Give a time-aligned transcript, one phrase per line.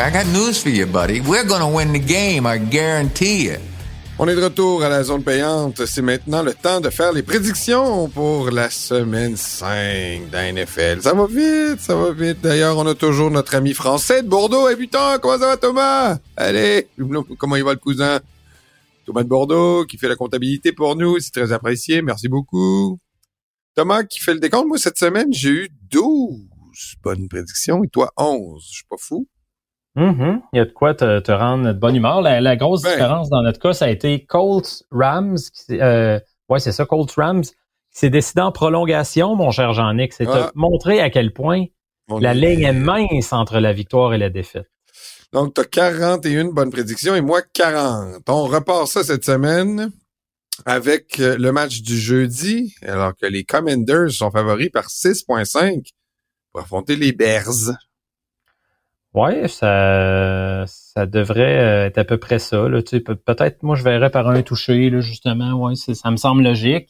[0.00, 1.20] I got news for you, buddy.
[1.20, 3.50] We're to win the game, I guarantee.
[4.16, 5.84] On est de retour à la zone payante.
[5.86, 10.54] C'est maintenant le temps de faire les prédictions pour la semaine 5 d'un.
[11.00, 12.40] Ça va vite, ça va vite.
[12.40, 15.18] D'ailleurs, on a toujours notre ami français de Bordeaux, habitant.
[15.20, 16.18] Comment ça va, Thomas?
[16.36, 16.86] Allez,
[17.36, 18.20] comment il va le cousin?
[19.04, 21.18] Thomas de Bordeaux, qui fait la comptabilité pour nous.
[21.18, 22.02] C'est très apprécié.
[22.02, 23.00] Merci beaucoup.
[23.74, 24.68] Thomas, qui fait le décompte.
[24.68, 26.38] Moi, cette semaine, j'ai eu 12
[27.02, 28.62] bonnes prédictions et toi, 11.
[28.64, 29.26] Je suis pas fou.
[29.98, 30.40] Mm-hmm.
[30.52, 32.22] Il y a de quoi te, rendre de bonne humeur.
[32.22, 32.92] La, grosse ben.
[32.92, 35.38] différence dans notre cas, ça a été Colts Rams.
[35.70, 37.42] Euh, ouais, c'est ça, Colts Rams.
[37.42, 40.12] Qui s'est décidé en prolongation, mon cher Jean-Nic.
[40.12, 40.52] C'est ah.
[40.54, 41.64] montrer à quel point
[42.08, 44.70] la ligne est mince entre la victoire et la défaite.
[45.32, 48.22] Donc, tu as 41 bonnes prédictions et moi 40.
[48.28, 49.90] On repart ça cette semaine
[50.64, 55.90] avec euh, le match du jeudi, alors que les Commanders sont favoris par 6.5
[56.52, 57.76] pour affronter les Bears.
[59.14, 62.68] Ouais, ça, ça devrait euh, être à peu près ça.
[62.68, 62.82] Là.
[62.82, 65.52] Tu sais, peut-être, moi, je verrais par un touché, là, justement.
[65.52, 66.88] Ouais, ça me semble logique.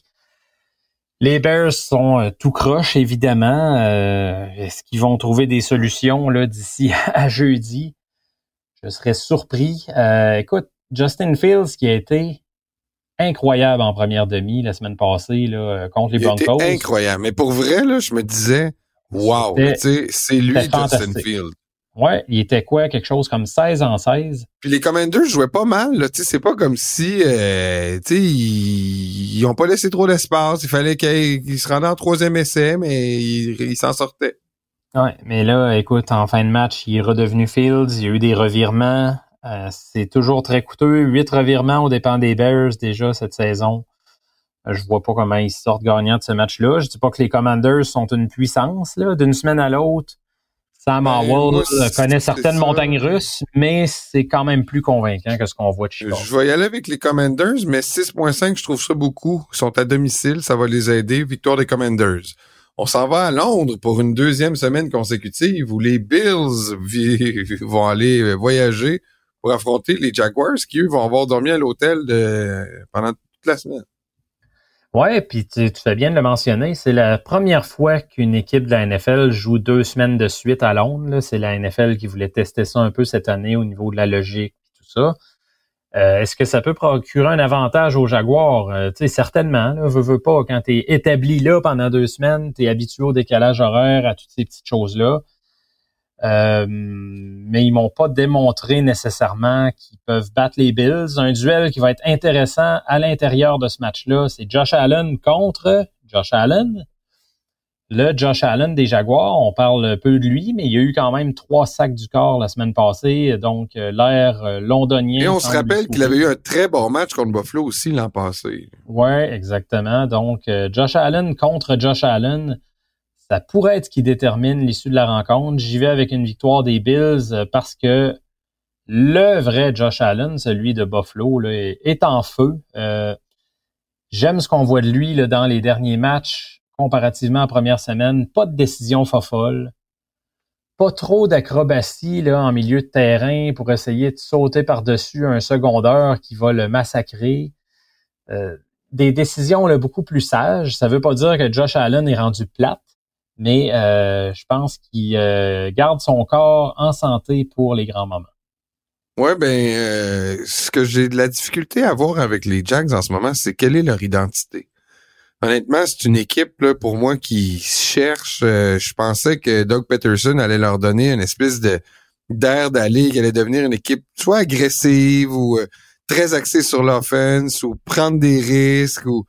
[1.21, 3.77] Les Bears sont euh, tout croche, évidemment.
[3.77, 7.95] Euh, est-ce qu'ils vont trouver des solutions d'ici à jeudi?
[8.83, 9.87] Je serais surpris.
[10.37, 12.41] écoute, Justin Fields qui a été
[13.17, 16.61] incroyable en première demi la semaine passée là, contre les Broncos.
[16.61, 17.21] incroyable.
[17.21, 18.71] Mais pour vrai, là, je me disais,
[19.11, 21.51] wow, c'est lui Justin Fields.
[21.95, 22.87] Ouais, il était quoi?
[22.87, 24.45] Quelque chose comme 16 en 16.
[24.59, 26.07] Puis les Commanders jouaient pas mal, là.
[26.07, 30.63] Tu sais, c'est pas comme si, euh, tu sais, ils, ont pas laissé trop d'espace.
[30.63, 34.37] Il fallait qu'ils se rendaient en troisième essai, mais ils s'en sortaient.
[34.95, 37.97] Ouais, mais là, écoute, en fin de match, il est redevenu Fields.
[37.97, 39.15] Il y a eu des revirements.
[39.45, 41.01] Euh, c'est toujours très coûteux.
[41.01, 43.85] Huit revirements au dépens des Bears déjà cette saison.
[44.67, 46.79] Euh, je vois pas comment ils sortent gagnants de ce match-là.
[46.79, 50.15] Je dis pas que les Commanders sont une puissance, là, d'une semaine à l'autre.
[50.81, 55.53] Sam ben, Howell connaît certaines montagnes russes, mais c'est quand même plus convaincant que ce
[55.53, 56.15] qu'on voit de Chicago.
[56.23, 59.43] Je vais y aller avec les Commanders, mais 6.5, je trouve ça beaucoup.
[59.53, 61.25] Ils sont à domicile, ça va les aider.
[61.25, 62.23] Victoire des Commanders.
[62.77, 66.77] On s'en va à Londres pour une deuxième semaine consécutive où les Bills
[67.61, 69.01] vont aller voyager
[69.41, 71.97] pour affronter les Jaguars qui, eux, vont avoir dormi à l'hôtel
[72.93, 73.83] pendant toute la semaine.
[74.93, 78.71] Ouais, puis tu, fais bien de le mentionner, c'est la première fois qu'une équipe de
[78.71, 81.19] la NFL joue deux semaines de suite à Londres.
[81.19, 84.07] C'est la NFL qui voulait tester ça un peu cette année au niveau de la
[84.07, 85.13] logique et tout ça.
[85.95, 88.69] Euh, est-ce que ça peut procurer un avantage aux Jaguars?
[88.69, 89.73] Euh, tu sais, certainement.
[89.73, 93.13] Là, veux, veux pas, quand tu établi là pendant deux semaines, tu es habitué au
[93.13, 95.19] décalage horaire, à toutes ces petites choses-là.
[96.23, 101.17] Euh, mais ils m'ont pas démontré nécessairement qu'ils peuvent battre les Bills.
[101.17, 105.87] Un duel qui va être intéressant à l'intérieur de ce match-là, c'est Josh Allen contre
[106.07, 106.85] Josh Allen.
[107.91, 110.93] Le Josh Allen des Jaguars, on parle peu de lui, mais il y a eu
[110.93, 115.23] quand même trois sacs du corps la semaine passée, donc euh, l'air euh, londonien.
[115.23, 118.11] Et on se rappelle qu'il avait eu un très bon match contre Buffalo aussi l'an
[118.11, 118.69] passé.
[118.85, 120.05] Ouais, exactement.
[120.05, 120.41] Donc
[120.71, 122.59] Josh Allen contre Josh Allen,
[123.29, 125.59] ça pourrait être ce qui détermine l'issue de la rencontre.
[125.59, 128.19] J'y vais avec une victoire des Bills euh, parce que
[128.87, 132.59] le vrai Josh Allen, celui de Buffalo, est en feu.
[132.75, 133.15] Euh,
[134.09, 137.79] j'aime ce qu'on voit de lui là, dans les derniers matchs comparativement à la première
[137.79, 138.27] semaine.
[138.27, 139.73] Pas de décision folle.
[140.77, 146.19] Pas trop d'acrobatie là, en milieu de terrain pour essayer de sauter par-dessus un secondeur
[146.19, 147.53] qui va le massacrer.
[148.31, 148.57] Euh,
[148.91, 150.77] des décisions là, beaucoup plus sages.
[150.77, 152.81] Ça veut pas dire que Josh Allen est rendu plate
[153.39, 158.27] mais euh, je pense qu'il euh, garde son corps en santé pour les grands moments.
[159.17, 163.01] Ouais, ben, euh, ce que j'ai de la difficulté à voir avec les Jags en
[163.01, 164.69] ce moment, c'est quelle est leur identité.
[165.41, 168.39] Honnêtement, c'est une équipe là, pour moi qui cherche.
[168.41, 171.79] je pensais que Doug Peterson allait leur donner une espèce de
[172.29, 175.59] d'air d'aller, qu'elle allait devenir une équipe soit agressive ou
[176.07, 179.25] très axée sur l'offense ou prendre des risques ou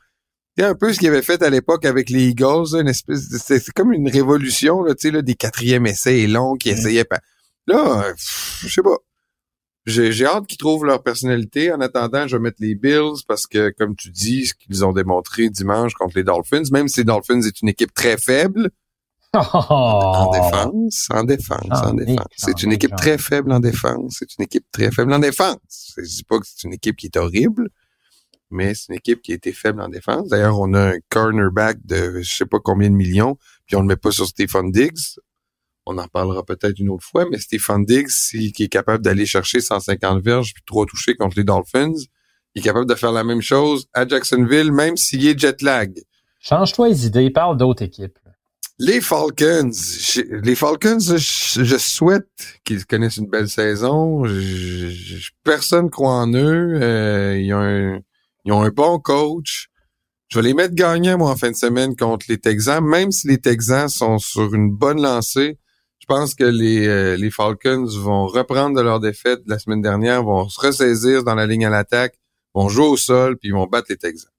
[0.65, 3.93] un peu ce qu'il avait fait à l'époque avec les Eagles, une espèce c'est comme
[3.93, 7.21] une révolution là, tu sais là, des quatrièmes essais longs qui essayaient pas.
[7.67, 8.97] Là, je sais pas.
[9.87, 11.73] J'ai hâte qu'ils trouvent leur personnalité.
[11.73, 14.93] En attendant, je vais mettre les Bills parce que, comme tu dis, ce qu'ils ont
[14.93, 18.71] démontré dimanche contre les Dolphins, même si les Dolphins est une équipe très faible,
[19.33, 22.27] en défense, en défense, en défense.
[22.37, 24.17] C'est une équipe très faible en défense.
[24.19, 25.95] C'est une équipe très faible en défense.
[25.97, 27.69] Je dis pas que c'est une équipe qui est horrible,
[28.51, 30.29] mais c'est une équipe qui a été faible en défense.
[30.29, 33.37] D'ailleurs, on a un cornerback de je sais pas combien de millions,
[33.67, 35.19] puis on le met pas sur Stephen Diggs.
[35.87, 38.11] On en parlera peut-être une autre fois, mais Stephen Diggs,
[38.55, 41.95] qui est capable d'aller chercher 150 verges puis trois touchés contre les Dolphins,
[42.55, 45.93] il est capable de faire la même chose à Jacksonville, même s'il est jet lag.
[46.41, 48.19] Change-toi les idées, parle d'autres équipes.
[48.79, 49.71] Les Falcons,
[50.43, 52.31] les Falcons, je, souhaite
[52.65, 54.25] qu'ils connaissent une belle saison.
[54.25, 56.79] Je, personne croit en eux.
[56.81, 58.01] Euh, ils, ont un,
[58.45, 59.69] ils ont un bon coach.
[60.29, 63.27] Je vais les mettre gagnants, moi, en fin de semaine contre les Texans, même si
[63.27, 65.59] les Texans sont sur une bonne lancée.
[65.99, 70.23] Je pense que les, euh, Falcons vont reprendre de leur défaite de la semaine dernière,
[70.23, 72.15] vont se ressaisir dans la ligne à l'attaque,
[72.55, 74.31] vont jouer au sol, puis ils vont battre les Texans.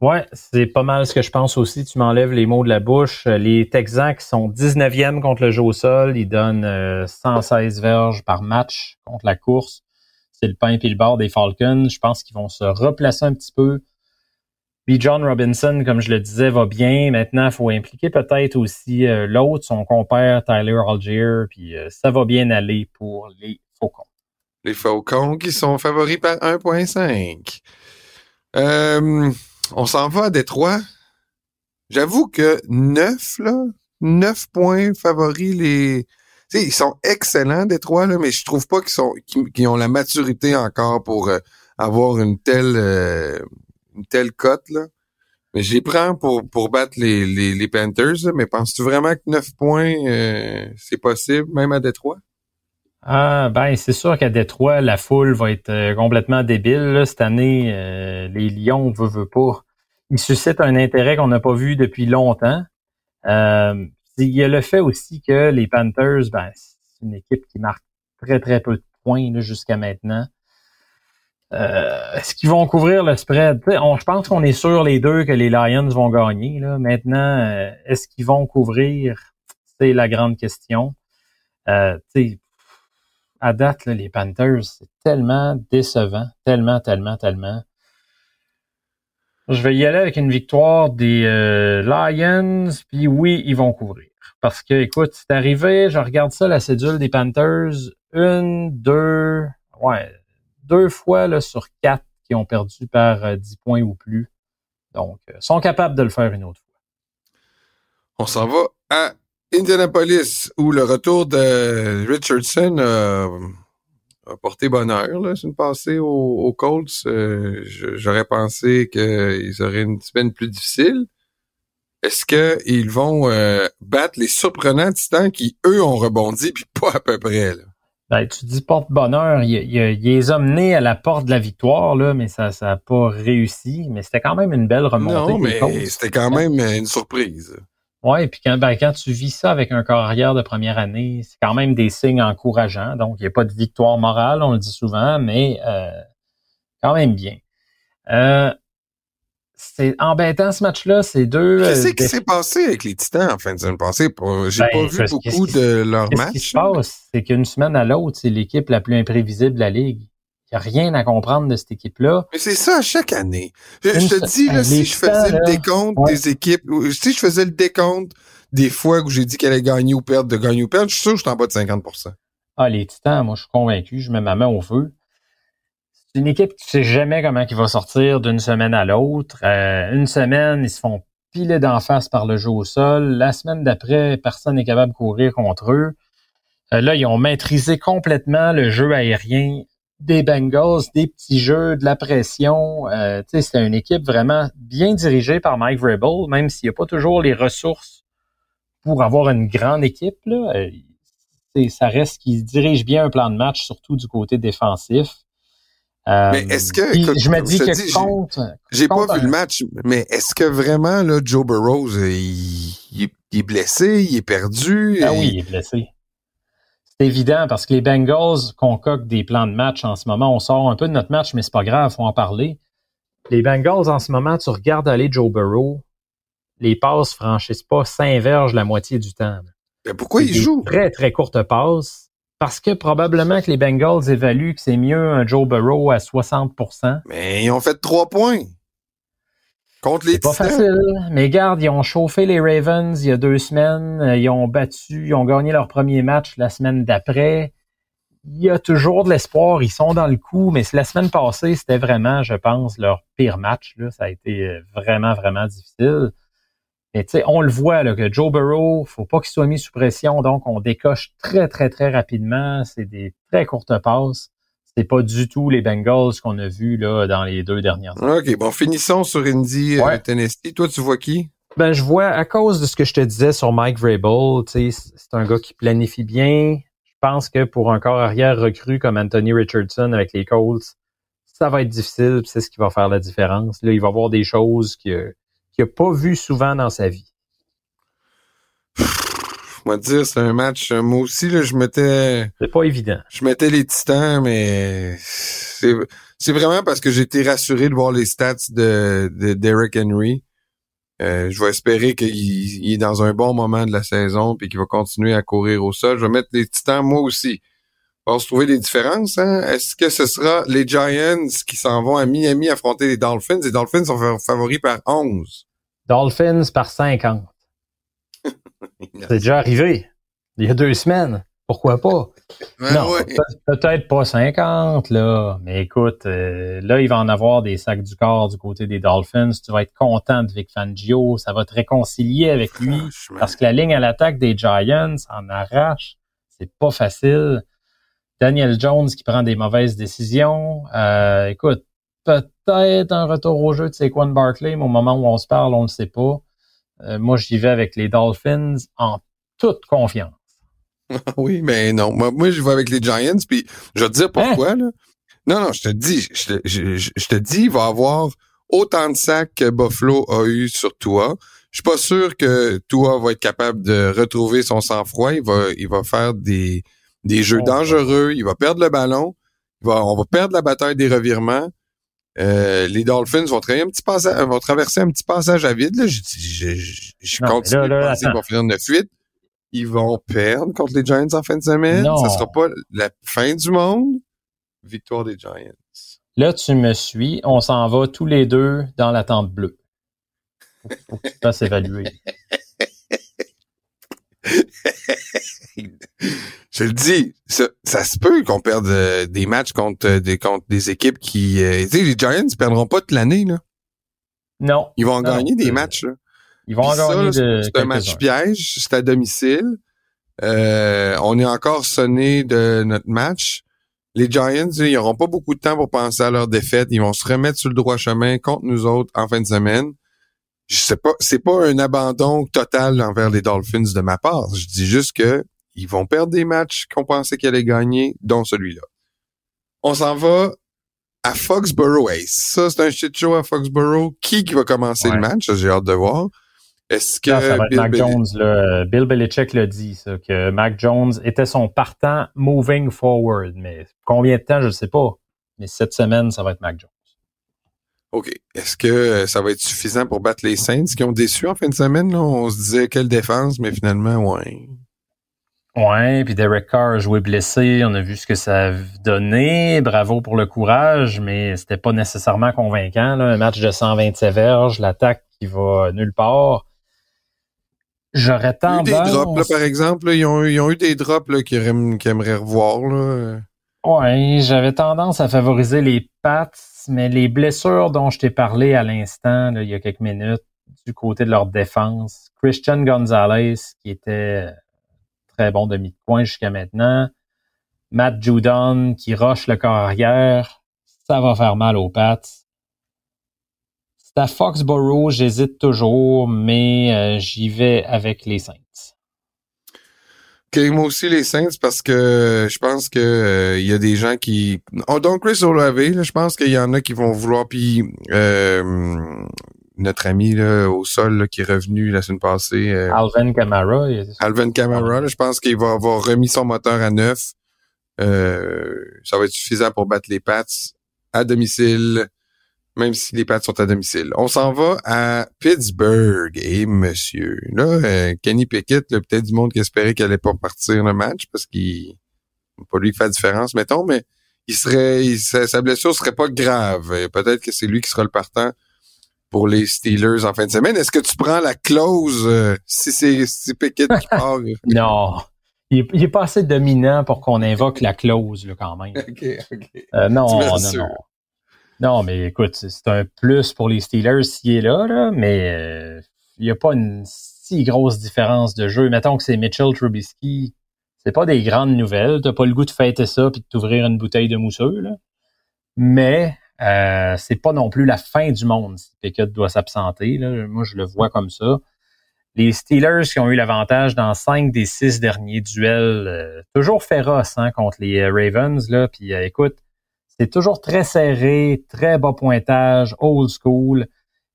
[0.00, 1.84] Ouais, c'est pas mal ce que je pense aussi.
[1.84, 3.26] Tu m'enlèves les mots de la bouche.
[3.26, 8.24] Les Texans qui sont 19e contre le jeu au sol, ils donnent 116 euh, verges
[8.24, 9.82] par match contre la course.
[10.40, 11.88] C'est le pain et le bord des Falcons.
[11.88, 13.80] Je pense qu'ils vont se replacer un petit peu.
[14.86, 17.10] Puis John Robinson, comme je le disais, va bien.
[17.10, 21.44] Maintenant, il faut impliquer peut-être aussi euh, l'autre, son compère Tyler Algier.
[21.50, 24.06] Puis euh, ça va bien aller pour les Faucons.
[24.64, 27.60] Les Faucons qui sont favoris par 1.5.
[28.56, 29.30] Euh,
[29.76, 30.80] on s'en va à Détroit.
[31.90, 33.64] J'avoue que 9, là,
[34.00, 36.06] 9 points favoris les.
[36.48, 39.88] Sais, ils sont excellents, Détroit, là, mais je trouve pas qu'ils sont qu'ils ont la
[39.88, 41.30] maturité encore pour
[41.78, 42.76] avoir une telle
[43.94, 44.86] une telle cote, là.
[45.54, 49.94] Mais j'y prends pour, pour battre les, les, Panthers, mais penses-tu vraiment que 9 points,
[50.06, 52.18] euh, c'est possible, même à Détroit?
[53.02, 57.02] Ah, ben, c'est sûr qu'à Détroit, la foule va être euh, complètement débile.
[57.06, 59.64] Cette année, euh, les Lions, veut, veut pas.
[60.10, 62.62] Ils suscitent un intérêt qu'on n'a pas vu depuis longtemps.
[64.18, 67.84] Il y a le fait aussi que les Panthers, ben, c'est une équipe qui marque
[68.20, 70.26] très, très peu de points jusqu'à maintenant.
[71.54, 73.62] Euh, est-ce qu'ils vont couvrir le spread?
[73.66, 76.60] je pense qu'on est sûr les deux que les Lions vont gagner.
[76.60, 76.78] Là.
[76.78, 79.32] Maintenant, euh, est-ce qu'ils vont couvrir?
[79.80, 80.94] C'est la grande question.
[81.68, 81.98] Euh,
[83.40, 87.62] à date, les Panthers, c'est tellement décevant, tellement, tellement, tellement.
[89.48, 91.22] Je vais y aller avec une victoire des
[91.84, 94.08] Lions, puis oui, ils vont couvrir.
[94.40, 97.72] Parce que, écoute, c'est arrivé, je regarde ça, la cédule des Panthers,
[98.12, 99.46] une, deux,
[99.80, 100.12] ouais,
[100.64, 104.30] deux fois là, sur quatre qui ont perdu par 10 euh, points ou plus.
[104.94, 106.80] Donc, euh, sont capables de le faire une autre fois.
[108.18, 109.12] On s'en va à
[109.52, 112.76] Indianapolis, où le retour de Richardson
[114.28, 115.20] a porté bonheur.
[115.20, 117.02] Là, une passée aux, Colts.
[117.06, 121.06] Euh, j'aurais pensé qu'ils auraient une semaine plus difficile.
[122.02, 123.28] Est-ce qu'ils vont
[123.80, 127.54] battre les surprenants titans qui, eux, ont rebondi, puis pas à peu près?
[127.56, 127.64] Là?
[128.10, 131.38] Ben, tu dis porte-bonheur, il, il, il, les a menés à la porte de la
[131.38, 133.86] victoire, là, mais ça n'a pas réussi.
[133.90, 135.32] Mais c'était quand même une belle remontée.
[135.32, 137.54] Non, mais c'était quand même une surprise.
[138.04, 140.78] Oui, et puis quand, ben, quand tu vis ça avec un corps arrière de première
[140.78, 142.94] année, c'est quand même des signes encourageants.
[142.96, 145.90] Donc, il n'y a pas de victoire morale, on le dit souvent, mais euh,
[146.80, 147.36] quand même bien.
[148.10, 148.54] Euh,
[149.54, 151.02] c'est embêtant ce match-là.
[151.02, 151.58] C'est deux.
[151.58, 154.04] Qu'est-ce euh, qui s'est passé avec les Titans en fin de semaine passée?
[154.04, 156.28] J'ai ben, pas vu beaucoup de leur match.
[156.28, 159.60] Ce qui se passe, c'est qu'une semaine à l'autre, c'est l'équipe la plus imprévisible de
[159.60, 160.08] la Ligue.
[160.50, 162.26] Il n'y a rien à comprendre de cette équipe-là.
[162.32, 163.52] Mais c'est ça à chaque année.
[163.82, 167.50] Je, te dis, là, si je faisais le décompte des équipes, si je faisais le
[167.50, 168.12] décompte
[168.52, 170.94] des fois où j'ai dit qu'elle allait gagner ou perdre, de gagner ou perdre, je
[170.94, 172.12] suis sûr que je suis en bas de 50%
[172.56, 174.00] Ah, les Titans, moi, je suis convaincu.
[174.00, 174.92] Je mets ma main au feu
[176.14, 179.38] une équipe qui ne sait jamais comment il va sortir d'une semaine à l'autre.
[179.44, 181.02] Euh, une semaine, ils se font
[181.32, 183.04] piler d'en face par le jeu au sol.
[183.16, 185.92] La semaine d'après, personne n'est capable de courir contre eux.
[186.74, 189.62] Euh, là, ils ont maîtrisé complètement le jeu aérien
[190.00, 192.88] des Bengals, des petits jeux, de la pression.
[192.88, 196.86] Euh, c'était une équipe vraiment bien dirigée par Mike Vrabel, même s'il n'y a pas
[196.86, 198.04] toujours les ressources
[198.82, 200.18] pour avoir une grande équipe.
[200.24, 200.52] Là.
[200.54, 205.08] Euh, ça reste qu'il dirige bien un plan de match, surtout du côté défensif.
[206.06, 208.38] Euh, mais est-ce que je me dis que compte
[208.72, 214.06] j'ai pas vu le match mais est-ce que vraiment là Joe Burrow il, est blessé
[214.08, 215.88] il est perdu ah oui il est blessé
[217.00, 220.34] c'est évident parce que les Bengals concoctent des plans de match en ce moment.
[220.34, 222.58] On sort un peu de notre match mais c'est pas grave faut en parler.
[223.30, 225.82] Les Bengals en ce moment tu regardes aller Joe Burrow
[226.60, 229.38] les passes franchissent pas verges la moitié du temps.
[229.86, 230.62] Mais pourquoi il joue?
[230.66, 235.26] très très courte passes parce que probablement que les Bengals évaluent que c'est mieux un
[235.26, 238.42] Joe Burrow à 60% Mais ils ont fait trois points.
[239.82, 240.80] Contre les C'est pas facile.
[241.10, 244.14] Mais garde, ils ont chauffé les Ravens il y a deux semaines.
[244.16, 247.52] Ils ont battu, ils ont gagné leur premier match la semaine d'après.
[248.24, 249.62] Il y a toujours de l'espoir.
[249.62, 250.50] Ils sont dans le coup.
[250.50, 253.74] Mais la semaine passée, c'était vraiment, je pense, leur pire match.
[253.76, 253.90] Là.
[253.90, 256.10] Ça a été vraiment, vraiment difficile.
[256.94, 259.58] Mais tu sais, on le voit là, que Joe Burrow, faut pas qu'il soit mis
[259.58, 262.64] sous pression, donc on décoche très, très, très rapidement.
[262.64, 264.30] C'est des très courtes passes.
[264.78, 268.20] C'est pas du tout les Bengals qu'on a vus là, dans les deux dernières années.
[268.20, 270.54] OK, bon, finissons sur Indy euh, Tennessee.
[270.54, 271.30] Toi, tu vois qui?
[271.56, 274.70] Ben, je vois, à cause de ce que je te disais sur Mike Vrabel, c'est
[275.14, 276.60] un gars qui planifie bien.
[276.84, 280.76] Je pense que pour un corps arrière recru comme Anthony Richardson avec les Colts,
[281.24, 282.22] ça va être difficile.
[282.26, 283.60] C'est ce qui va faire la différence.
[283.64, 285.12] Là, il va voir des choses qu'il
[285.58, 287.12] n'a pas vues souvent dans sa vie.
[289.68, 290.72] Moi dire, c'est un match.
[290.72, 292.30] Euh, moi aussi, là, je mettais.
[292.40, 292.96] C'est pas évident.
[293.10, 298.06] Je mettais les Titans, mais c'est vraiment parce que j'ai été rassuré de voir les
[298.06, 300.24] stats de, de Derrick Henry.
[301.02, 304.58] Euh, je vais espérer qu'il est dans un bon moment de la saison puis qu'il
[304.58, 305.98] va continuer à courir au sol.
[305.98, 307.42] Je vais mettre les Titans moi aussi.
[308.06, 309.18] On va se trouver des différences.
[309.18, 309.42] Hein?
[309.42, 313.40] Est-ce que ce sera les Giants qui s'en vont à Miami affronter les Dolphins?
[313.42, 315.46] Les Dolphins sont favoris par 11.
[315.86, 317.22] Dolphins par 50.
[319.00, 319.88] C'est déjà arrivé.
[320.36, 321.24] Il y a deux semaines.
[321.48, 322.10] Pourquoi pas?
[322.60, 322.92] non,
[323.46, 325.38] peut-être pas 50, là.
[325.42, 328.80] Mais écoute, euh, là, il va en avoir des sacs du corps du côté des
[328.80, 329.30] Dolphins.
[329.30, 331.16] Tu vas être content de Vic Fangio.
[331.16, 332.78] Ça va te réconcilier avec lui.
[333.18, 335.96] Parce que la ligne à l'attaque des Giants en arrache.
[336.28, 337.42] C'est pas facile.
[338.20, 340.64] Daniel Jones qui prend des mauvaises décisions.
[340.74, 341.64] Euh, écoute,
[342.04, 345.54] peut-être un retour au jeu de Saquon Barkley, mais au moment où on se parle,
[345.54, 346.20] on ne le sait pas.
[346.82, 349.00] Euh, moi, j'y vais avec les Dolphins en
[349.38, 350.14] toute confiance.
[351.16, 351.92] oui, mais non.
[351.92, 354.52] Moi, moi, je vais avec les Giants, puis je vais te dire pourquoi.
[354.52, 354.56] Hein?
[354.56, 354.70] Là.
[355.26, 358.08] Non, non, je te dis, je te, je, te dis, il va avoir
[358.48, 361.16] autant de sacs que Buffalo a eu sur toi.
[361.50, 365.12] Je suis pas sûr que toi va être capable de retrouver son sang-froid.
[365.12, 366.62] Il va, il va faire des,
[367.04, 368.12] des jeux dangereux.
[368.14, 369.14] Il va perdre le ballon.
[369.60, 371.50] Il va, on va perdre la bataille des revirements.
[372.18, 375.76] Euh, les Dolphins vont, un petit passage, vont traverser un petit passage à vide.
[375.76, 375.86] Là.
[375.86, 378.88] Je, je, je, je continue de penser qu'ils vont finir 9-8
[379.52, 381.84] ils vont perdre contre les Giants en fin de semaine.
[381.84, 381.96] Non.
[381.96, 383.96] Ça sera pas la fin du monde.
[384.62, 385.34] Victoire des Giants.
[386.16, 387.20] Là, tu me suis.
[387.24, 389.56] On s'en va tous les deux dans la tente bleue.
[390.90, 391.84] Faut, que tu fasses évaluer.
[396.58, 400.44] Je le dis, ça, se peut qu'on perde euh, des matchs contre euh, des, contre
[400.48, 401.40] des équipes qui...
[401.40, 403.38] Euh, tu sais, les Giants ne perdront pas toute l'année, là.
[404.40, 404.66] Non.
[404.76, 405.92] Ils vont gagner des matchs, là.
[406.48, 409.58] Ils vont en C'est un match piège, c'est à domicile.
[410.24, 413.42] Euh, on est encore sonné de notre match.
[413.94, 416.68] Les Giants, ils n'auront pas beaucoup de temps pour penser à leur défaite.
[416.72, 419.74] Ils vont se remettre sur le droit chemin contre nous autres en fin de semaine.
[420.48, 424.34] Je sais pas, c'est pas un abandon total envers les Dolphins de ma part.
[424.34, 425.22] Je dis juste que
[425.58, 428.62] ils vont perdre des matchs qu'on pensait qu'ils allaient gagner, dont celui-là.
[429.62, 430.30] On s'en va
[431.02, 431.90] à Foxborough.
[432.06, 433.94] ça, c'est un shit show à Foxborough.
[434.00, 435.30] Qui qui va commencer le match?
[435.32, 436.08] J'ai hâte de voir.
[436.70, 437.10] Est-ce que.
[437.10, 438.64] ça va être Mac Jones, là.
[438.66, 443.32] Bill Belichick l'a dit, ça, que Mac Jones était son partant moving forward.
[443.36, 444.92] Mais combien de temps, je ne sais pas.
[445.38, 446.70] Mais cette semaine, ça va être Mac Jones.
[447.92, 448.10] OK.
[448.34, 451.48] Est-ce que ça va être suffisant pour battre les Saints qui ont déçu en fin
[451.48, 451.90] de semaine?
[451.90, 452.02] Là?
[452.02, 454.48] On se disait quelle défense, mais finalement, ouais.
[455.58, 457.62] Ouais, puis Derek Carr a joué blessé.
[457.64, 458.52] On a vu ce que ça a
[458.84, 459.60] donné.
[459.60, 462.94] Bravo pour le courage, mais c'était pas nécessairement convaincant.
[462.94, 463.06] Là.
[463.06, 466.46] Un match de 127 verges, l'attaque qui va nulle part.
[467.92, 468.66] J'aurais tendance...
[468.66, 469.88] des drops, là, par exemple.
[469.90, 472.60] ils, ont, eu des drops là, qu'ils, aimeraient, revoir.
[472.60, 473.18] Là.
[473.66, 476.30] Ouais, j'avais tendance à favoriser les Pats,
[476.68, 480.22] mais les blessures dont je t'ai parlé à l'instant, il y a quelques minutes,
[480.66, 484.28] du côté de leur défense, Christian Gonzalez, qui était
[485.18, 486.88] très bon demi de coin jusqu'à maintenant,
[487.70, 490.42] Matt Judon, qui roche le corps arrière,
[490.86, 492.00] ça va faire mal aux Pats
[493.98, 498.34] à Foxborough, j'hésite toujours, mais euh, j'y vais avec les Saints.
[500.32, 503.76] OK, moi aussi les Saints parce que je pense que euh, il y a des
[503.76, 507.26] gens qui oh, donc Chris Olave, je pense qu'il y en a qui vont vouloir
[507.26, 509.06] puis euh,
[509.58, 513.66] notre ami là, au sol qui est revenu la semaine passée Alvin Kamara
[514.00, 517.12] Alvin Kamara, je pense qu'il va avoir remis son moteur à neuf.
[517.78, 520.24] ça va être suffisant pour battre les Pats
[520.92, 521.88] à domicile
[522.58, 523.92] même si les Pats sont à domicile.
[523.96, 526.18] On s'en va à Pittsburgh.
[526.20, 530.62] Et monsieur, là, euh, Kenny Pickett, peut-être du monde qui espérait qu'elle allait pas partir
[530.62, 531.76] le match parce qu'il
[532.50, 533.84] pas lui qui fait la différence, mettons, mais
[534.26, 536.88] il serait, sa, blessure serait pas grave.
[536.92, 538.32] Peut-être que c'est lui qui sera le partant
[539.10, 540.56] pour les Steelers en fin de semaine.
[540.56, 544.18] Est-ce que tu prends la clause euh, si c'est si Pickett qui part?
[544.46, 544.94] non.
[545.50, 548.74] Il est, pas assez dominant pour qu'on invoque la clause, là, quand même.
[548.88, 549.50] OK, OK.
[549.74, 550.68] Euh, non, non, non.
[551.60, 555.80] Non, mais écoute, c'est un plus pour les Steelers s'il est là, là mais euh,
[556.18, 558.68] il n'y a pas une si grosse différence de jeu.
[558.68, 560.34] Mettons que c'est Mitchell Trubisky,
[560.84, 562.00] c'est pas des grandes nouvelles.
[562.02, 564.76] T'as pas le goût de fêter ça puis de t'ouvrir une bouteille de mousseux, là.
[565.56, 569.98] Mais Euh, c'est pas non plus la fin du monde si Pickett doit s'absenter.
[569.98, 571.38] Moi, je le vois comme ça.
[572.14, 577.18] Les Steelers qui ont eu l'avantage dans cinq des six derniers duels, euh, toujours féroces
[577.18, 578.48] hein, contre les euh, Ravens.
[578.50, 578.68] Là.
[578.68, 579.38] Puis écoute,
[579.86, 583.66] c'est toujours très serré, très bas pointage, old school.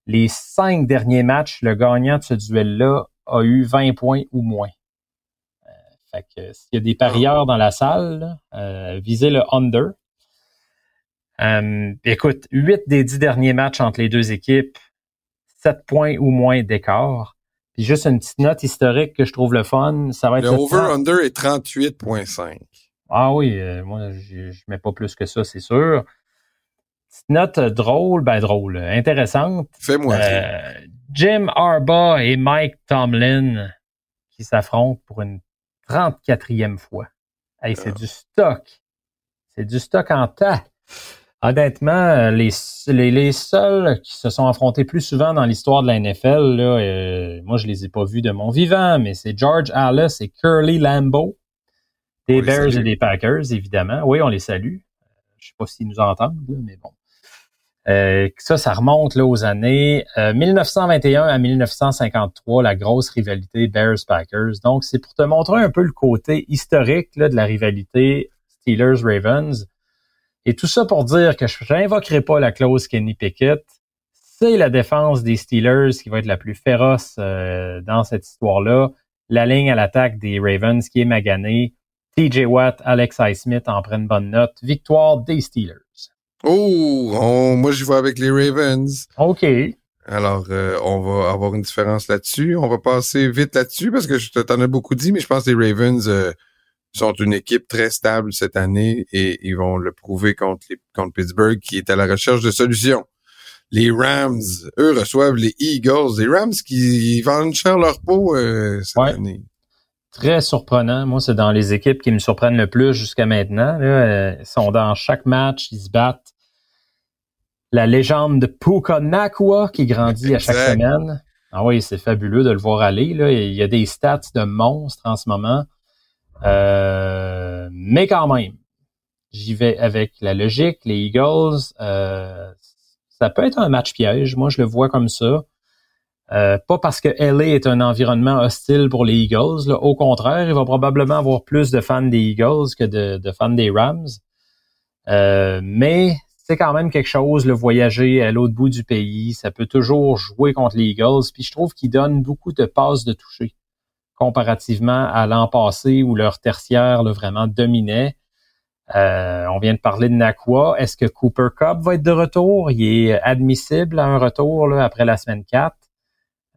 [0.06, 4.70] Les cinq derniers matchs, le gagnant de ce duel-là a eu 20 points ou moins.
[6.12, 8.38] fait que s'il y a des parieurs dans la salle,
[9.01, 9.94] visez le under.
[11.42, 14.78] Euh, écoute, 8 des 10 derniers matchs entre les deux équipes,
[15.63, 17.36] 7 points ou moins d'écart.
[17.74, 20.46] Puis juste une petite note historique que je trouve le fun, ça va être...
[20.46, 22.60] Le over-under est 38.5.
[23.10, 26.06] Ah oui, euh, moi, je, je mets pas plus que ça, c'est sûr.
[27.10, 29.70] Petite note drôle, ben drôle, intéressante.
[29.80, 30.74] Fais-moi euh,
[31.12, 33.70] Jim Harbaugh et Mike Tomlin
[34.32, 35.40] qui s'affrontent pour une
[35.90, 37.08] 34e fois.
[37.62, 38.00] Hey, c'est ah.
[38.00, 38.82] du stock.
[39.56, 40.63] C'est du stock en tas.
[41.46, 42.52] Honnêtement, les,
[42.88, 46.78] les, les, seuls qui se sont affrontés plus souvent dans l'histoire de la NFL, là,
[46.80, 50.30] euh, moi je les ai pas vus de mon vivant, mais c'est George Alice et
[50.30, 51.38] Curly Lambeau,
[52.30, 54.04] des Bears et des Packers, évidemment.
[54.06, 54.78] Oui, on les salue.
[55.38, 56.92] Je sais pas s'ils nous entendent, mais bon.
[57.90, 64.62] Euh, ça, ça remonte là, aux années 1921 euh, à 1953, la grosse rivalité Bears-Packers.
[64.64, 69.68] Donc, c'est pour te montrer un peu le côté historique là, de la rivalité Steelers-Ravens.
[70.46, 73.64] Et tout ça pour dire que je n'invoquerai pas la clause Kenny Pickett.
[74.12, 78.90] C'est la défense des Steelers qui va être la plus féroce euh, dans cette histoire-là.
[79.30, 81.76] La ligne à l'attaque des Ravens qui est maganée.
[82.18, 84.54] TJ Watt, Alex Smith en prennent bonne note.
[84.62, 85.78] Victoire des Steelers.
[86.44, 89.08] Oh, moi je vais avec les Ravens.
[89.18, 89.46] OK.
[90.06, 92.58] Alors, euh, on va avoir une différence là-dessus.
[92.58, 95.46] On va passer vite là-dessus parce que je t'en ai beaucoup dit, mais je pense
[95.46, 96.34] que les Ravens euh,
[96.94, 101.14] sont une équipe très stable cette année et ils vont le prouver contre, les, contre
[101.14, 103.06] Pittsburgh qui est à la recherche de solutions.
[103.72, 104.42] Les Rams,
[104.78, 106.20] eux, reçoivent les Eagles.
[106.20, 109.42] Les Rams qui vendent cher leur peau euh, cette année.
[110.12, 111.08] Très surprenant.
[111.08, 113.79] Moi, c'est dans les équipes qui me surprennent le plus jusqu'à maintenant.
[113.82, 116.34] Euh, ils sont dans chaque match, ils se battent.
[117.72, 121.24] La légende de Puka Nakua qui grandit à chaque semaine.
[121.51, 123.16] Ah oui, c'est fabuleux de le voir aller.
[123.16, 123.32] Là.
[123.32, 125.66] Il y a des stats de monstres en ce moment.
[126.46, 128.53] Euh, mais quand même,
[129.31, 130.79] j'y vais avec la logique.
[130.85, 132.51] Les Eagles, euh,
[133.09, 134.35] ça peut être un match piège.
[134.35, 135.43] Moi, je le vois comme ça.
[136.31, 139.72] Euh, pas parce que LA est un environnement hostile pour les Eagles.
[139.72, 143.69] Au contraire, il va probablement avoir plus de fans des Eagles que de, fans des
[143.69, 144.07] Rams.
[145.07, 146.15] mais
[146.46, 149.33] c'est quand même quelque chose, le voyager à l'autre bout du pays.
[149.33, 151.24] Ça peut toujours jouer contre les Eagles.
[151.33, 153.53] Puis je trouve qu'ils donnent beaucoup de passes de toucher
[154.24, 158.16] comparativement à l'an passé où leur tertiaire vraiment dominait.
[158.96, 160.75] Euh, on vient de parler de Nakwa.
[160.79, 162.72] Est-ce que Cooper Cup va être de retour?
[162.72, 165.75] Il est admissible à un retour après la semaine 4.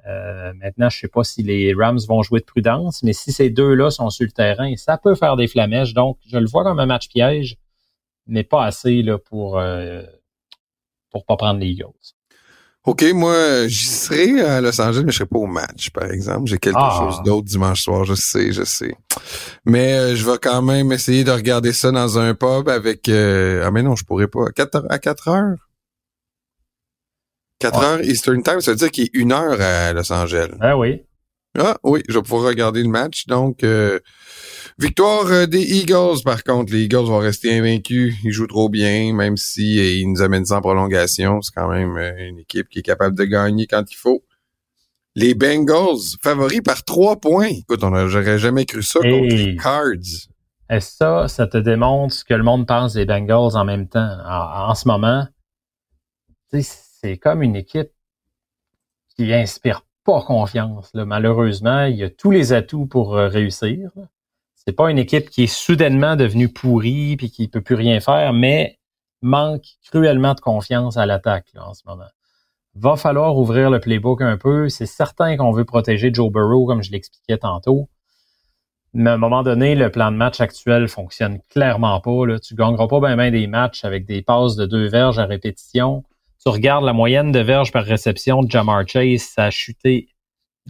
[0.07, 3.51] Euh, maintenant, je sais pas si les Rams vont jouer de prudence, mais si ces
[3.51, 5.93] deux-là sont sur le terrain, ça peut faire des flamèches.
[5.93, 7.57] Donc, je le vois comme un match piège,
[8.29, 10.03] mais pas assez pour euh,
[11.11, 12.15] pour pas prendre les Eagles.
[12.87, 16.47] OK, moi, j'y serai à Los Angeles, mais je serai pas au match, par exemple.
[16.47, 16.99] J'ai quelque ah.
[17.01, 18.95] chose d'autre dimanche soir, je sais, je sais.
[19.65, 23.09] Mais euh, je vais quand même essayer de regarder ça dans un pub avec...
[23.09, 24.47] Euh, ah mais non, je pourrais pas.
[24.47, 25.69] À 4, à 4 heures?
[27.59, 30.55] 4 heures Eastern Time, ça veut dire qu'il est une heure à Los Angeles.
[30.61, 31.03] Ah oui.
[31.59, 33.27] Ah oui, je vais pouvoir regarder le match.
[33.27, 33.99] Donc, euh,
[34.79, 36.73] victoire euh, des Eagles, par contre.
[36.73, 38.15] Les Eagles vont rester invaincus.
[38.25, 41.41] Ils jouent trop bien, même si euh, ils nous amènent sans prolongation.
[41.43, 44.25] C'est quand même une équipe qui est capable de gagner quand il faut.
[45.15, 47.49] Les Bengals, favoris par trois points.
[47.49, 50.29] Écoute, on j'aurais jamais cru ça contre les Cards.
[50.69, 54.19] Et ça, ça te démontre ce que le monde pense des Bengals en même temps.
[54.27, 55.27] En, en ce moment,
[56.51, 57.91] c'est comme une équipe
[59.17, 60.91] qui inspire pas confiance.
[60.95, 61.05] Là.
[61.05, 63.91] Malheureusement, il y a tous les atouts pour euh, réussir.
[64.67, 68.33] C'est pas une équipe qui est soudainement devenue pourrie puis qui peut plus rien faire,
[68.33, 68.79] mais
[69.23, 72.09] manque cruellement de confiance à l'attaque en ce moment.
[72.75, 74.69] Va falloir ouvrir le playbook un peu.
[74.69, 77.89] C'est certain qu'on veut protéger Joe Burrow, comme je l'expliquais tantôt.
[78.93, 82.27] Mais à un moment donné, le plan de match actuel fonctionne clairement pas.
[82.27, 82.39] Là.
[82.39, 86.05] Tu gagneras pas bien des matchs avec des passes de deux verges à répétition
[86.47, 90.11] tu regardes la moyenne de verges par réception de Jamar Chase, ça a chuté.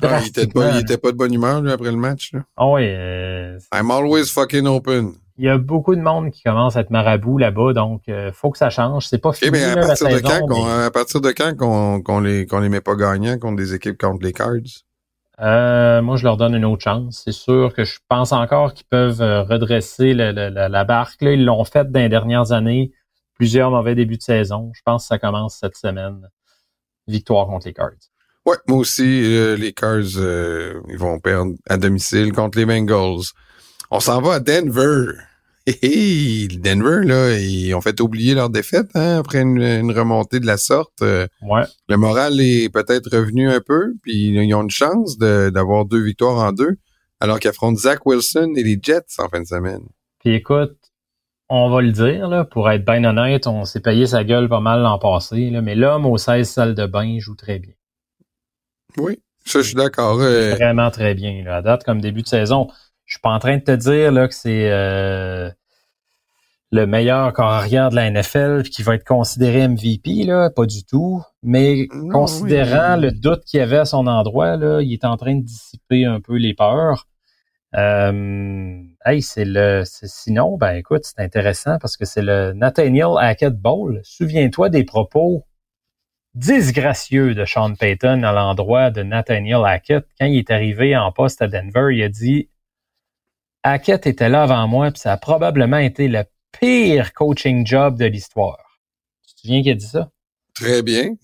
[0.02, 2.32] Ah, il, était pas, il était pas de bonne humeur lui, après le match.
[2.32, 2.40] Là.
[2.56, 2.82] Ah oui.
[2.84, 5.14] Euh, I'm always fucking open.
[5.38, 8.50] Il y a beaucoup de monde qui commence à être marabout là-bas, donc euh, faut
[8.50, 9.06] que ça change.
[9.06, 9.50] C'est pas fini.
[9.52, 13.38] mais à, partir de quand à partir de quand qu'on les les met pas gagnants
[13.38, 14.84] contre des équipes contre les Cards?
[15.40, 17.20] Euh, moi, je leur donne une autre chance.
[17.22, 21.20] C'est sûr que je pense encore qu'ils peuvent redresser la, la, la barque.
[21.20, 21.32] Là.
[21.32, 22.92] Ils l'ont fait dans les dernières années
[23.34, 24.72] plusieurs mauvais débuts de saison.
[24.74, 26.28] Je pense que ça commence cette semaine.
[27.06, 27.92] Victoire contre les Cards.
[28.46, 33.32] Ouais, moi aussi, euh, les Cards, euh, ils vont perdre à domicile contre les Bengals.
[33.90, 35.14] On s'en va à Denver.
[35.66, 40.58] Hey, Denver, là, ils ont fait oublier leur défaite hein, après une, remontée de la
[40.58, 41.02] sorte.
[41.02, 41.64] Euh, ouais.
[41.88, 46.38] Le moral est peut-être revenu un peu, puis ils ont une chance d'avoir deux victoires
[46.38, 46.76] en deux,
[47.18, 49.82] alors qu'ils affrontent Zach Wilson et les Jets en fin de semaine.
[50.20, 50.76] Puis écoute,
[51.48, 54.60] on va le dire, là, pour être bien honnête, on s'est payé sa gueule pas
[54.60, 57.72] mal l'an passé, là, mais l'homme aux 16 salles de bain joue très bien.
[58.98, 60.20] Oui, ça, je suis d'accord.
[60.20, 60.54] Euh.
[60.54, 61.42] Vraiment très bien.
[61.44, 61.56] Là.
[61.56, 62.68] À date, comme début de saison,
[63.04, 65.50] je suis pas en train de te dire là, que c'est euh,
[66.72, 70.84] le meilleur corps arrière de la NFL qui va être considéré MVP, là, pas du
[70.84, 71.22] tout.
[71.42, 75.36] Mais considérant le doute qu'il y avait à son endroit, là, il est en train
[75.36, 77.06] de dissiper un peu les peurs.
[77.76, 79.82] Euh, hey, c'est le.
[79.84, 84.00] Sinon, ben écoute, c'est intéressant parce que c'est le Nathaniel Hackett Bowl.
[84.02, 85.44] Souviens-toi des propos
[86.36, 90.04] disgracieux de Sean Payton à l'endroit de Nathaniel Hackett.
[90.20, 92.50] Quand il est arrivé en poste à Denver, il a dit
[93.62, 98.04] Hackett était là avant moi, puis ça a probablement été le pire coaching job de
[98.04, 98.80] l'histoire.
[99.26, 100.10] Tu te souviens qu'il a dit ça?
[100.54, 101.14] Très bien.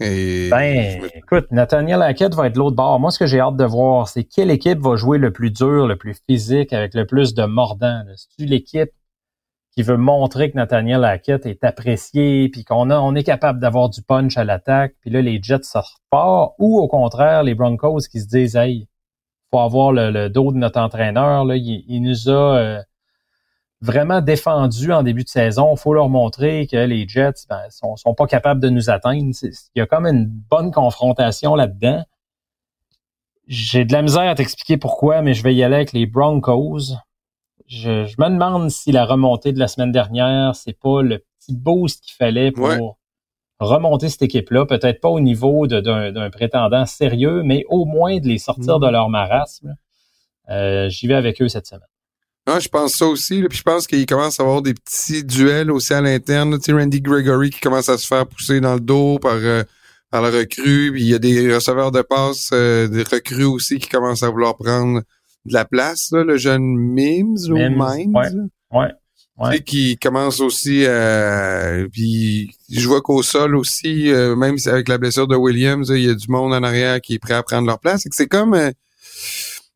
[0.50, 2.98] ben, écoute, Nathaniel Hackett va être de l'autre bord.
[2.98, 5.86] Moi, ce que j'ai hâte de voir, c'est quelle équipe va jouer le plus dur,
[5.86, 8.02] le plus physique, avec le plus de mordant.
[8.16, 8.90] C'est-tu l'équipe
[9.72, 13.88] qui veut montrer que Nathaniel Hackett est apprécié, puis qu'on a, on est capable d'avoir
[13.88, 18.00] du punch à l'attaque, puis là, les Jets sortent pas, ou au contraire, les Broncos
[18.10, 18.88] qui se disent, hey,
[19.50, 22.82] faut avoir le, dos de notre entraîneur, là, il, nous a euh,
[23.82, 25.76] vraiment défendu en début de saison.
[25.76, 29.34] Faut leur montrer que les Jets ben, sont, sont pas capables de nous atteindre.
[29.42, 32.02] Il y a comme une bonne confrontation là-dedans.
[33.46, 36.94] J'ai de la misère à t'expliquer pourquoi, mais je vais y aller avec les Broncos.
[37.74, 42.04] Je, me demande si la remontée de la semaine dernière, c'est pas le petit boost
[42.04, 42.98] qu'il fallait pour
[43.60, 44.66] remonter cette équipe-là.
[44.66, 48.92] Peut-être pas au niveau d'un prétendant sérieux, mais au moins de les sortir de mm.
[48.92, 49.74] leur marasme.
[50.50, 51.88] Euh, j'y vais avec eux cette semaine.
[52.44, 53.42] Ah, je pense ça aussi.
[53.48, 56.58] puis je pense qu'il commence à avoir des petits duels aussi à l'interne.
[56.58, 59.62] Tu sais, Randy Gregory qui commence à se faire pousser dans le dos par, euh,
[60.10, 60.90] par la recrue.
[60.92, 64.28] Puis il y a des receveurs de passe, euh, des recrues aussi qui commencent à
[64.28, 65.00] vouloir prendre
[65.46, 66.10] de la place.
[66.12, 68.48] le jeune Mims, ou Mims.
[68.72, 68.88] Ouais,
[69.38, 69.60] ouais.
[69.60, 71.84] qui commence aussi à...
[71.92, 76.10] Puis je vois qu'au sol aussi, euh, même avec la blessure de Williams, il y
[76.10, 78.06] a du monde en arrière qui est prêt à prendre leur place.
[78.10, 78.72] C'est comme...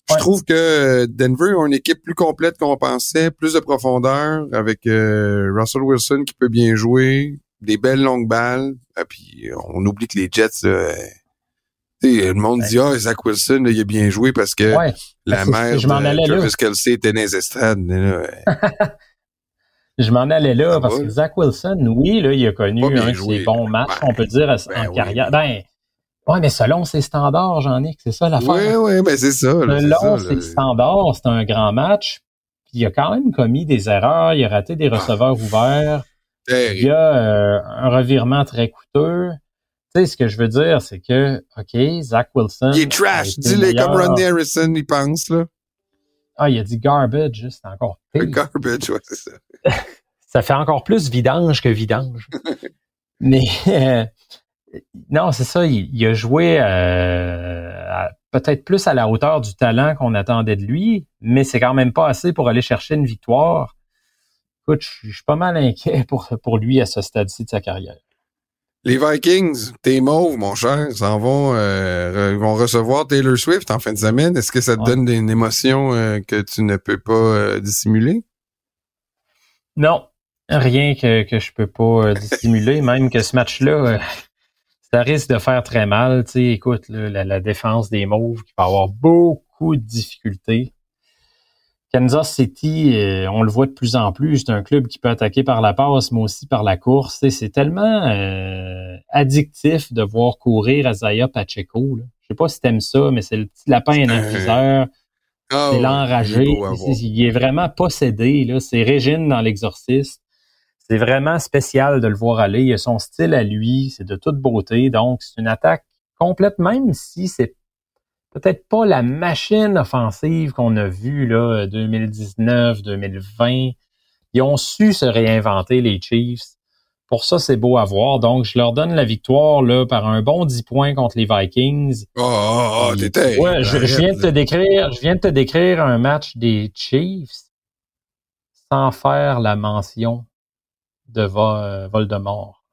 [0.09, 4.87] Je trouve que Denver a une équipe plus complète qu'on pensait, plus de profondeur, avec
[4.87, 8.75] euh, Russell Wilson qui peut bien jouer, des belles longues balles.
[8.97, 10.65] Et ah, puis on oublie que les Jets,
[12.03, 14.75] le monde dit ah Zach Wilson il a bien joué parce que
[15.25, 17.79] la mère je de Travis Kelsey était dans les estrades.
[19.99, 23.15] je m'en allais là parce que Zach Wilson, oui, là, il a connu un de
[23.15, 25.31] ses bons matchs, on peut dire, ben en carrière.
[25.31, 25.63] Ben,
[26.29, 28.51] oui, mais selon ses standards, Jean-Nic, c'est ça l'affaire.
[28.51, 29.53] Oui, oui, mais c'est ça.
[29.53, 32.21] selon ses standards, c'est un grand match.
[32.65, 36.03] Puis il a quand même commis des erreurs, il a raté des receveurs ouverts.
[36.49, 39.31] Il y a euh, un revirement très coûteux.
[39.97, 42.73] Tu sais, ce que je veux dire, c'est que, OK, Zach Wilson.
[42.75, 43.39] Il est trash.
[43.39, 45.47] Dis-le comme Ronnie Harrison, il pense, là.
[46.37, 48.27] Ah, il a dit garbage, c'est encore pire.
[48.27, 49.31] Garbage, ouais, c'est ça.
[50.27, 52.29] ça fait encore plus vidange que vidange.
[53.21, 54.05] mais, euh,
[55.09, 55.65] non, c'est ça.
[55.65, 61.07] Il, a joué euh, peut-être plus à la hauteur du talent qu'on attendait de lui,
[61.23, 63.77] mais c'est quand même pas assez pour aller chercher une victoire.
[64.65, 67.97] Écoute, je, suis pas mal inquiet pour, pour lui à ce stade-ci de sa carrière.
[68.87, 73.93] Les Vikings, tes mauves, mon cher, s'en vont, euh, vont recevoir Taylor Swift en fin
[73.93, 74.37] de semaine.
[74.37, 78.23] Est-ce que ça te donne une émotion euh, que tu ne peux pas dissimuler?
[79.75, 80.07] Non,
[80.49, 82.81] rien que, que je peux pas dissimuler.
[82.81, 83.99] même que ce match-là,
[84.93, 86.23] ça risque de faire très mal.
[86.25, 90.76] Tu sais, écoute, la, défense des Mauves qui va avoir beaucoup de difficultés.
[91.97, 95.09] Kansas City, euh, on le voit de plus en plus, c'est un club qui peut
[95.09, 97.25] attaquer par la passe, mais aussi par la course.
[97.31, 101.97] C'est tellement euh, addictif de voir courir Azaya Pacheco.
[101.97, 102.05] Là.
[102.21, 104.89] Je sais pas si t'aimes ça, mais c'est le petit lapin infuseur.
[105.51, 106.45] Ah c'est l'enragé.
[107.01, 108.55] Il est vraiment possédé.
[108.61, 110.21] C'est Régine dans l'exorciste
[110.89, 112.63] c'est vraiment spécial de le voir aller.
[112.63, 114.89] Il a son style à lui, c'est de toute beauté.
[114.89, 115.85] Donc, c'est une attaque
[116.17, 117.57] complète, même si c'est
[118.33, 123.71] peut-être pas la machine offensive qu'on a vue là 2019, 2020.
[124.33, 126.57] Ils ont su se réinventer les Chiefs.
[127.09, 128.19] Pour ça, c'est beau à voir.
[128.19, 132.05] Donc, je leur donne la victoire là par un bon 10 points contre les Vikings.
[132.17, 133.39] Oh, oh, oh t'étais.
[133.39, 137.47] Ouais, je, viens de te décrire, je viens de te décrire un match des Chiefs
[138.71, 140.25] sans faire la mention
[141.09, 142.65] de Voldemort.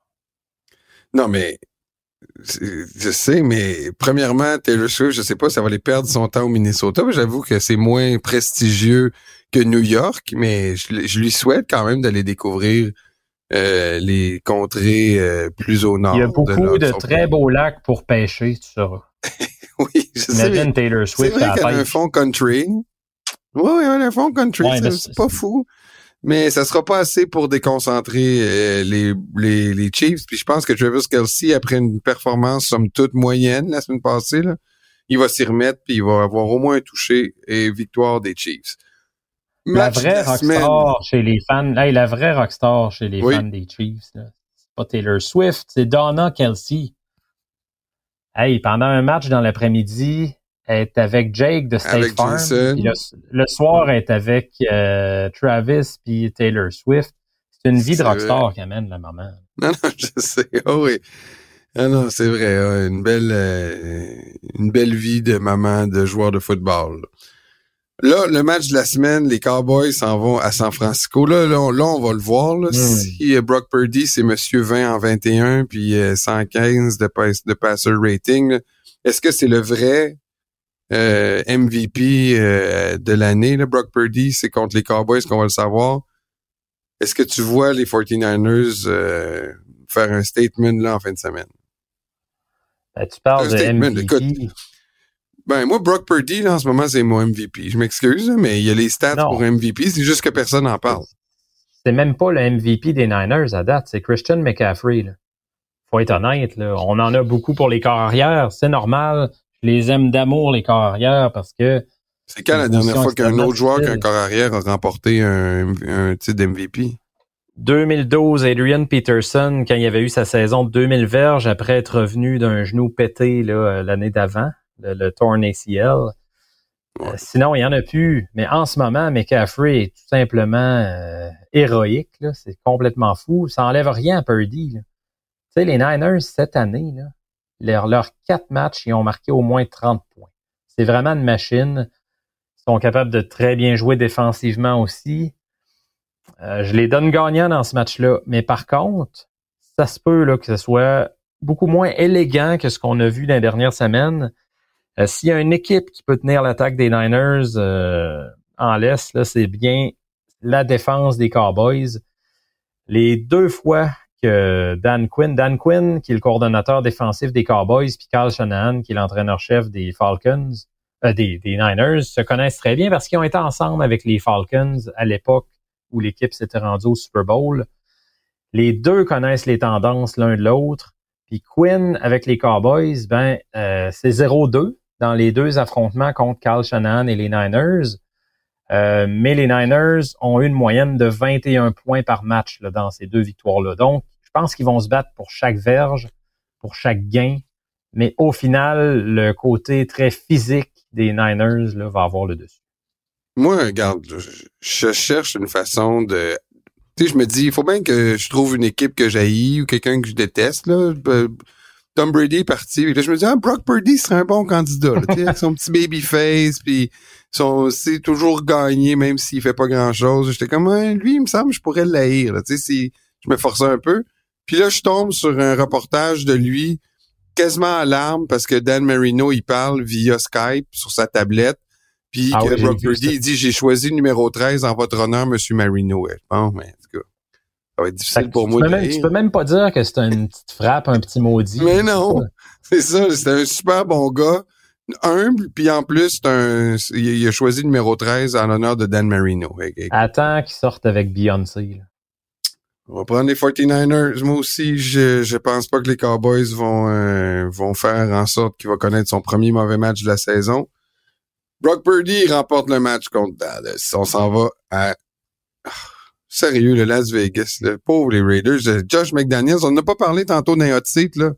[1.13, 1.59] Non, mais
[2.39, 6.43] je sais, mais premièrement, Taylor Swift, je sais pas, ça va aller perdre son temps
[6.43, 7.03] au Minnesota.
[7.09, 9.11] J'avoue que c'est moins prestigieux
[9.51, 12.91] que New York, mais je, lui souhaite quand même d'aller découvrir
[13.53, 16.15] euh, les contrées euh, plus au nord.
[16.15, 19.03] Il y a beaucoup de, très beaux lacs pour pêcher, tu sauras.
[19.79, 20.73] oui, je Imagine sais.
[20.73, 21.33] Taylor Swift.
[21.33, 22.65] C'est vrai qu'elle a un fond country.
[23.55, 25.65] Oui, oui, elle a un fond country, c'est pas fou
[26.23, 30.25] mais ça sera pas assez pour déconcentrer euh, les, les, les, Chiefs.
[30.25, 34.41] Puis je pense que Travis Kelsey, après une performance somme toute moyenne la semaine passée,
[34.41, 34.55] là,
[35.09, 38.33] il va s'y remettre puis il va avoir au moins un touché et victoire des
[38.35, 38.77] Chiefs.
[39.65, 44.11] la vraie rockstar chez les fans, là, la vraie rockstar chez les fans des Chiefs,
[44.13, 46.93] c'est pas Taylor Swift, c'est Donna Kelsey.
[48.35, 50.35] Hey, pendant un match dans l'après-midi,
[50.67, 52.37] est avec Jake de State Farm.
[53.31, 57.13] Le, soir, elle est avec euh, Travis puis Taylor Swift.
[57.51, 59.29] C'est une vie de rockstar qu'elle mène, la maman.
[59.61, 60.49] Non, non, je sais.
[60.65, 60.99] Oh oui.
[61.75, 62.55] Ah non, c'est vrai.
[62.87, 64.15] une belle euh,
[64.57, 67.05] une belle vie de maman de joueur de football.
[68.01, 71.25] Là, le match de la semaine, les Cowboys s'en vont à San Francisco.
[71.25, 72.57] Là, là, on, va le voir.
[72.57, 72.69] Là.
[72.69, 72.73] Hmm.
[72.73, 77.07] Si euh, Brock Purdy, c'est Monsieur 20 en 21, puis 115 de,
[77.45, 78.59] de passer rating,
[79.05, 80.17] est-ce que c'est le vrai
[80.93, 86.01] euh, MVP euh, de l'année, Brock Purdy, c'est contre les Cowboys qu'on va le savoir.
[87.01, 89.51] Est-ce que tu vois les 49ers euh,
[89.89, 91.47] faire un statement là en fin de semaine?
[92.95, 94.49] Ben, tu parles de MVP.
[95.47, 97.69] ben, moi, Brock Purdy, là, en ce moment, c'est mon MVP.
[97.69, 100.77] Je m'excuse, mais il y a les stats pour MVP, c'est juste que personne n'en
[100.77, 101.05] parle.
[101.85, 105.01] C'est même pas le MVP des Niners à date, c'est Christian McCaffrey.
[105.01, 105.11] Là.
[105.89, 106.75] Faut être honnête, là.
[106.77, 109.31] On en a beaucoup pour les corps arrière, c'est normal
[109.63, 111.85] les aime d'amour, les corps arrière, parce que.
[112.25, 116.15] C'est quand la dernière fois qu'un autre joueur qu'un corps arrière a remporté un, un
[116.15, 116.97] titre d'MVP?
[117.57, 122.39] 2012, Adrian Peterson, quand il avait eu sa saison de 2000 verges après être revenu
[122.39, 124.49] d'un genou pété l'année d'avant,
[124.79, 126.13] le, le torn ACL.
[127.01, 128.29] Euh, sinon, il n'y en a plus.
[128.33, 132.17] Mais en ce moment, McCaffrey est tout simplement euh, héroïque.
[132.33, 133.47] C'est complètement fou.
[133.47, 134.73] Ça enlève rien à Purdy.
[134.73, 134.81] Tu
[135.49, 137.03] sais, les Niners, cette année, là,
[137.63, 140.29] leurs quatre matchs, ils ont marqué au moins 30 points.
[140.67, 141.89] C'est vraiment une machine.
[142.57, 145.33] Ils sont capables de très bien jouer défensivement aussi.
[146.41, 148.19] Euh, je les donne gagnants dans ce match-là.
[148.25, 149.29] Mais par contre,
[149.77, 153.27] ça se peut là, que ce soit beaucoup moins élégant que ce qu'on a vu
[153.27, 154.31] dans les dernières semaines.
[154.99, 158.97] Euh, s'il y a une équipe qui peut tenir l'attaque des Niners euh, en là,
[158.97, 159.89] c'est bien
[160.41, 161.99] la défense des Cowboys.
[162.87, 163.89] Les deux fois
[164.23, 165.35] Dan Quinn.
[165.35, 169.69] Dan Quinn, qui est le coordonnateur défensif des Cowboys, puis Carl Shanahan, qui est l'entraîneur-chef
[169.69, 170.51] des Falcons,
[171.05, 174.79] euh, des, Niners, se connaissent très bien parce qu'ils ont été ensemble avec les Falcons
[174.95, 175.47] à l'époque
[175.91, 177.65] où l'équipe s'était rendue au Super Bowl.
[178.53, 180.93] Les deux connaissent les tendances l'un de l'autre.
[181.25, 186.63] Puis Quinn, avec les Cowboys, ben euh, c'est 0-2 dans les deux affrontements contre Carl
[186.63, 187.97] Shanahan et les Niners.
[188.71, 193.07] Euh, mais les Niners ont eu une moyenne de 21 points par match dans ces
[193.07, 193.75] deux victoires-là.
[193.75, 196.09] Donc, pense qu'ils vont se battre pour chaque verge,
[196.59, 197.37] pour chaque gain.
[197.93, 202.61] Mais au final, le côté très physique des Niners là, va avoir le dessus.
[203.35, 204.05] Moi, regarde,
[204.61, 206.37] je cherche une façon de.
[206.95, 209.61] Tu sais, je me dis, il faut bien que je trouve une équipe que j'haïs
[209.61, 210.67] ou quelqu'un que je déteste.
[210.67, 210.93] Là.
[211.95, 212.91] Tom Brady est parti.
[212.93, 214.93] là, je me dis, ah, Brock Purdy serait un bon candidat.
[215.07, 216.91] Avec son petit baby face, puis
[217.31, 220.31] son, c'est toujours gagné, même s'il fait pas grand-chose.
[220.31, 222.35] J'étais comme, lui, il me semble, je pourrais l'haïr.
[222.45, 222.91] Tu sais, si
[223.21, 224.03] je me forçais un peu.
[224.45, 226.79] Puis là, je tombe sur un reportage de lui
[227.35, 231.59] quasiment à larmes parce que Dan Marino, il parle via Skype sur sa tablette.
[232.11, 235.55] Puis ah Brock Purdy, il dit, j'ai choisi le numéro 13 en votre honneur, Monsieur
[235.55, 236.07] Marino.
[236.29, 237.05] Bon, mais en tout cas,
[237.75, 238.61] ça va être difficile pour moi.
[238.61, 241.59] Peux même, tu peux même pas dire que c'est une petite frappe, un petit maudit.
[241.63, 242.21] Mais non,
[242.61, 244.43] c'est ça, c'est un super bon gars,
[245.01, 249.07] humble, puis en plus, un, il a choisi le numéro 13 en l'honneur de Dan
[249.07, 249.57] Marino.
[249.89, 251.81] Attends qu'il sorte avec Beyoncé.
[252.89, 254.23] On va prendre les 49ers.
[254.23, 258.59] Moi aussi, je, je pense pas que les Cowboys vont, euh, vont faire en sorte
[258.59, 260.67] qu'il va connaître son premier mauvais match de la saison.
[261.61, 263.93] Brock Purdy remporte le match contre Dallas.
[263.95, 264.95] On s'en va à...
[265.63, 265.71] Ah,
[266.27, 267.59] sérieux, le Las Vegas.
[267.61, 268.83] Le pauvre les Raiders.
[268.85, 271.31] Josh McDaniels, on n'a pas parlé tantôt d'un hot seat, là.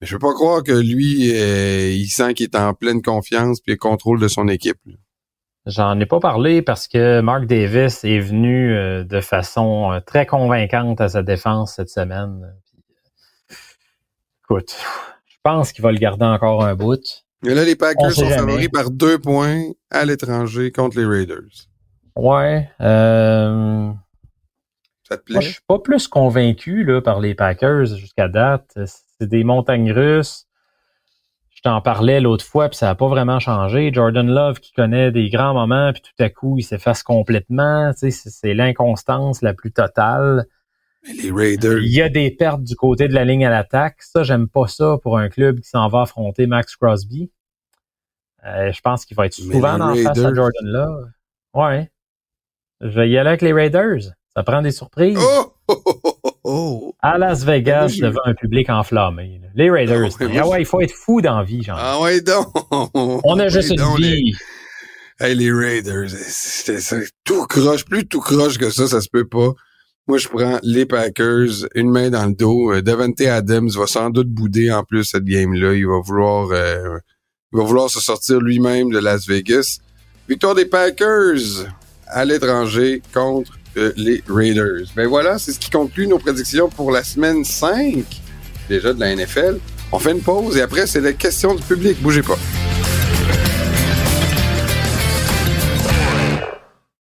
[0.00, 3.60] Mais je peux pas croire que lui, euh, il sent qu'il est en pleine confiance
[3.60, 4.76] puis le contrôle de son équipe.
[5.66, 10.26] J'en ai pas parlé parce que Mark Davis est venu euh, de façon euh, très
[10.26, 12.54] convaincante à sa défense cette semaine.
[14.42, 14.76] Écoute,
[15.26, 17.24] je pense qu'il va le garder encore un bout.
[17.46, 21.68] Et là, les Packers sont favoris par deux points à l'étranger contre les Raiders.
[22.14, 22.70] Ouais.
[22.82, 23.90] Euh...
[25.08, 25.34] Ça te plaît?
[25.34, 28.78] Moi, je suis pas plus convaincu là, par les Packers jusqu'à date.
[29.18, 30.46] C'est des montagnes russes.
[31.64, 33.90] Je t'en parlais l'autre fois, puis ça n'a pas vraiment changé.
[33.90, 37.90] Jordan Love qui connaît des grands moments, puis tout à coup, il s'efface complètement.
[37.98, 40.44] Tu sais, c'est l'inconstance la plus totale.
[41.22, 41.78] Les Raiders.
[41.78, 44.02] Il y a des pertes du côté de la ligne à l'attaque.
[44.02, 47.30] Ça, j'aime pas ça pour un club qui s'en va affronter Max Crosby.
[48.44, 51.08] Euh, je pense qu'il va être souvent dans face à Jordan Love.
[51.54, 51.90] Ouais.
[52.82, 54.02] Je vais y aller avec les Raiders.
[54.36, 55.18] Ça prend des surprises.
[55.18, 55.54] Oh!
[56.44, 56.94] oh.
[57.00, 59.40] À Las Vegas, devant un public enflammé.
[59.54, 60.10] Les Raiders.
[60.20, 61.78] Ah ouais, ah ouais il faut être fou d'envie, genre.
[61.78, 62.48] Ah ouais, donc.
[62.94, 64.32] On a juste une vie.
[65.20, 65.26] Les...
[65.26, 66.80] Hey, les Raiders, c'est
[67.22, 69.52] tout croche, plus tout croche que ça, ça se peut pas.
[70.06, 72.72] Moi, je prends les Packers, une main dans le dos.
[72.72, 75.72] Euh, Devante Adams va sans doute bouder en plus cette game-là.
[75.72, 76.98] Il va vouloir, euh,
[77.52, 79.78] il va vouloir se sortir lui-même de Las Vegas.
[80.28, 81.70] Victoire des Packers
[82.06, 83.58] à l'étranger contre
[83.96, 84.86] les Raiders.
[84.96, 88.04] Ben voilà, c'est ce qui conclut nos prédictions pour la semaine 5
[88.68, 89.58] déjà de la NFL.
[89.92, 92.00] On fait une pause et après, c'est la question du public.
[92.02, 92.38] Bougez pas.